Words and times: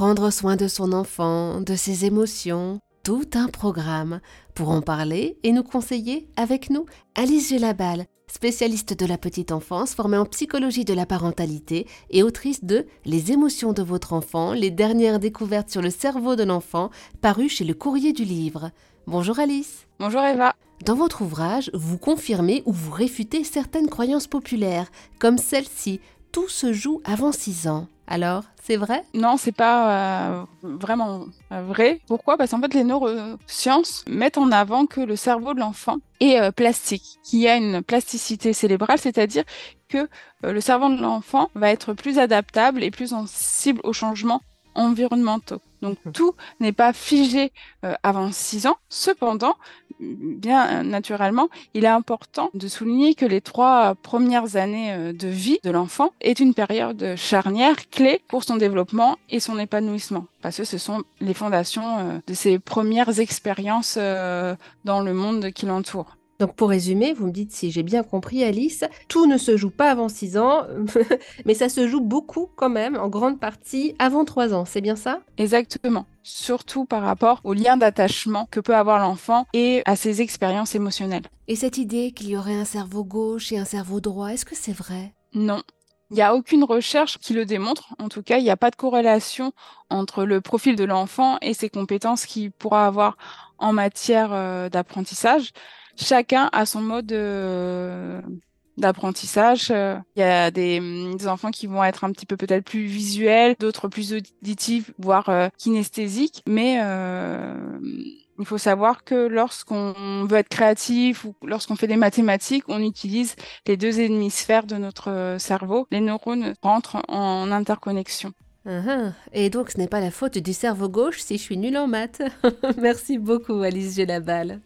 prendre 0.00 0.30
soin 0.30 0.56
de 0.56 0.66
son 0.66 0.94
enfant, 0.94 1.60
de 1.60 1.74
ses 1.74 2.06
émotions, 2.06 2.80
tout 3.04 3.28
un 3.34 3.48
programme. 3.48 4.20
Pour 4.54 4.70
en 4.70 4.80
parler 4.80 5.36
et 5.42 5.52
nous 5.52 5.62
conseiller, 5.62 6.26
avec 6.38 6.70
nous, 6.70 6.86
Alice 7.14 7.50
Gélabal, 7.50 8.06
spécialiste 8.26 8.98
de 8.98 9.04
la 9.04 9.18
petite 9.18 9.52
enfance, 9.52 9.92
formée 9.92 10.16
en 10.16 10.24
psychologie 10.24 10.86
de 10.86 10.94
la 10.94 11.04
parentalité 11.04 11.86
et 12.08 12.22
autrice 12.22 12.64
de 12.64 12.86
Les 13.04 13.30
émotions 13.30 13.74
de 13.74 13.82
votre 13.82 14.14
enfant, 14.14 14.54
les 14.54 14.70
dernières 14.70 15.18
découvertes 15.18 15.68
sur 15.68 15.82
le 15.82 15.90
cerveau 15.90 16.34
de 16.34 16.44
l'enfant, 16.44 16.88
paru 17.20 17.50
chez 17.50 17.64
le 17.64 17.74
Courrier 17.74 18.14
du 18.14 18.24
Livre. 18.24 18.70
Bonjour 19.06 19.38
Alice. 19.38 19.86
Bonjour 19.98 20.22
Eva. 20.22 20.54
Dans 20.82 20.94
votre 20.94 21.20
ouvrage, 21.20 21.70
vous 21.74 21.98
confirmez 21.98 22.62
ou 22.64 22.72
vous 22.72 22.90
réfutez 22.90 23.44
certaines 23.44 23.90
croyances 23.90 24.28
populaires, 24.28 24.90
comme 25.18 25.36
celle-ci, 25.36 26.00
tout 26.32 26.48
se 26.48 26.72
joue 26.72 27.00
avant 27.04 27.32
6 27.32 27.68
ans. 27.68 27.86
Alors, 28.06 28.42
c'est 28.62 28.76
vrai? 28.76 29.04
Non, 29.14 29.36
c'est 29.36 29.52
pas 29.52 30.40
euh, 30.40 30.44
vraiment 30.62 31.26
euh, 31.52 31.62
vrai. 31.62 32.00
Pourquoi? 32.08 32.36
Parce 32.36 32.50
qu'en 32.50 32.60
fait, 32.60 32.74
les 32.74 32.82
neurosciences 32.82 34.04
mettent 34.08 34.36
en 34.36 34.50
avant 34.50 34.86
que 34.86 35.00
le 35.00 35.14
cerveau 35.14 35.54
de 35.54 35.60
l'enfant 35.60 35.98
est 36.18 36.40
euh, 36.40 36.50
plastique, 36.50 37.18
qu'il 37.22 37.38
y 37.38 37.48
a 37.48 37.56
une 37.56 37.82
plasticité 37.82 38.52
cérébrale, 38.52 38.98
c'est-à-dire 38.98 39.44
que 39.88 40.08
le 40.42 40.60
cerveau 40.60 40.88
de 40.88 41.00
l'enfant 41.00 41.50
va 41.54 41.70
être 41.70 41.94
plus 41.94 42.18
adaptable 42.18 42.82
et 42.82 42.90
plus 42.90 43.08
sensible 43.08 43.80
aux 43.84 43.92
changements 43.92 44.42
environnementaux. 44.74 45.60
Donc 45.82 45.98
mmh. 46.04 46.12
tout 46.12 46.34
n'est 46.60 46.72
pas 46.72 46.92
figé 46.92 47.52
avant 48.02 48.30
6 48.30 48.66
ans. 48.66 48.76
Cependant, 48.88 49.56
bien 50.00 50.82
naturellement, 50.82 51.48
il 51.74 51.84
est 51.84 51.88
important 51.88 52.50
de 52.54 52.68
souligner 52.68 53.14
que 53.14 53.26
les 53.26 53.40
trois 53.40 53.94
premières 53.94 54.56
années 54.56 54.92
euh, 54.92 55.12
de 55.12 55.28
vie 55.28 55.58
de 55.62 55.70
l'enfant 55.70 56.12
est 56.20 56.40
une 56.40 56.54
période 56.54 57.14
charnière 57.16 57.88
clé 57.90 58.22
pour 58.28 58.44
son 58.44 58.56
développement 58.56 59.18
et 59.28 59.40
son 59.40 59.58
épanouissement, 59.58 60.26
parce 60.42 60.56
que 60.56 60.64
ce 60.64 60.78
sont 60.78 61.02
les 61.20 61.34
fondations 61.34 61.98
euh, 61.98 62.18
de 62.26 62.34
ses 62.34 62.58
premières 62.58 63.20
expériences 63.20 63.96
euh, 64.00 64.54
dans 64.84 65.00
le 65.00 65.14
monde 65.14 65.50
qui 65.50 65.66
l'entoure. 65.66 66.16
Donc 66.40 66.54
pour 66.54 66.70
résumer, 66.70 67.12
vous 67.12 67.26
me 67.26 67.32
dites 67.32 67.52
si 67.52 67.70
j'ai 67.70 67.82
bien 67.82 68.02
compris 68.02 68.42
Alice, 68.42 68.84
tout 69.08 69.26
ne 69.26 69.36
se 69.36 69.56
joue 69.56 69.70
pas 69.70 69.90
avant 69.90 70.08
6 70.08 70.38
ans, 70.38 70.62
mais 71.44 71.54
ça 71.54 71.68
se 71.68 71.86
joue 71.86 72.00
beaucoup 72.00 72.48
quand 72.56 72.70
même, 72.70 72.96
en 72.96 73.08
grande 73.08 73.38
partie 73.38 73.94
avant 73.98 74.24
3 74.24 74.54
ans, 74.54 74.64
c'est 74.64 74.80
bien 74.80 74.96
ça? 74.96 75.20
Exactement 75.36 76.06
surtout 76.22 76.84
par 76.84 77.02
rapport 77.02 77.40
au 77.44 77.54
lien 77.54 77.76
d'attachement 77.76 78.46
que 78.50 78.60
peut 78.60 78.76
avoir 78.76 78.98
l'enfant 78.98 79.46
et 79.52 79.82
à 79.86 79.96
ses 79.96 80.20
expériences 80.20 80.74
émotionnelles. 80.74 81.26
Et 81.48 81.56
cette 81.56 81.78
idée 81.78 82.12
qu'il 82.12 82.28
y 82.28 82.36
aurait 82.36 82.54
un 82.54 82.64
cerveau 82.64 83.04
gauche 83.04 83.52
et 83.52 83.58
un 83.58 83.64
cerveau 83.64 84.00
droit, 84.00 84.28
est-ce 84.28 84.44
que 84.44 84.54
c'est 84.54 84.72
vrai? 84.72 85.14
Non. 85.34 85.62
Il 86.10 86.14
n'y 86.14 86.22
a 86.22 86.34
aucune 86.34 86.64
recherche 86.64 87.18
qui 87.18 87.34
le 87.34 87.44
démontre. 87.44 87.94
En 88.00 88.08
tout 88.08 88.22
cas, 88.22 88.38
il 88.38 88.42
n'y 88.42 88.50
a 88.50 88.56
pas 88.56 88.70
de 88.70 88.76
corrélation 88.76 89.52
entre 89.90 90.24
le 90.24 90.40
profil 90.40 90.74
de 90.74 90.82
l'enfant 90.82 91.38
et 91.40 91.54
ses 91.54 91.70
compétences 91.70 92.26
qu'il 92.26 92.50
pourra 92.50 92.86
avoir 92.86 93.16
en 93.60 93.72
matière 93.72 94.30
euh, 94.32 94.68
d'apprentissage. 94.68 95.52
Chacun 95.96 96.48
a 96.52 96.66
son 96.66 96.80
mode 96.80 97.12
euh, 97.12 98.20
d'apprentissage. 98.76 99.68
Euh, 99.70 99.96
il 100.16 100.20
y 100.20 100.22
a 100.22 100.50
des, 100.50 100.78
hum, 100.80 101.14
des, 101.16 101.28
enfants 101.28 101.50
qui 101.50 101.66
vont 101.66 101.84
être 101.84 102.04
un 102.04 102.10
petit 102.10 102.26
peu 102.26 102.36
peut-être 102.36 102.64
plus 102.64 102.86
visuels, 102.86 103.54
d'autres 103.58 103.88
plus 103.88 104.12
auditifs, 104.14 104.90
voire 104.98 105.30
kinesthésiques. 105.58 106.42
Mais 106.48 106.80
il 108.38 108.46
faut 108.46 108.58
savoir 108.58 109.04
que 109.04 109.14
lorsqu'on 109.14 110.24
veut 110.24 110.38
être 110.38 110.48
créatif 110.48 111.24
ou 111.24 111.34
lorsqu'on 111.44 111.76
fait 111.76 111.86
des 111.86 111.96
mathématiques, 111.96 112.64
on 112.68 112.82
utilise 112.82 113.36
les 113.66 113.76
deux 113.76 114.00
hémisphères 114.00 114.66
de 114.66 114.76
notre 114.76 115.36
cerveau. 115.38 115.86
Les 115.90 116.00
neurones 116.00 116.54
rentrent 116.62 117.02
en 117.08 117.52
interconnexion. 117.52 118.32
Uh-huh. 118.66 119.12
Et 119.32 119.48
donc 119.48 119.70
ce 119.70 119.78
n'est 119.78 119.88
pas 119.88 120.00
la 120.00 120.10
faute 120.10 120.38
du 120.38 120.52
cerveau 120.52 120.88
gauche 120.88 121.20
si 121.20 121.38
je 121.38 121.42
suis 121.42 121.56
nulle 121.56 121.78
en 121.78 121.86
maths. 121.86 122.22
Merci 122.78 123.18
beaucoup 123.18 123.60
Alice 123.62 123.96
Gelabal. 123.96 124.60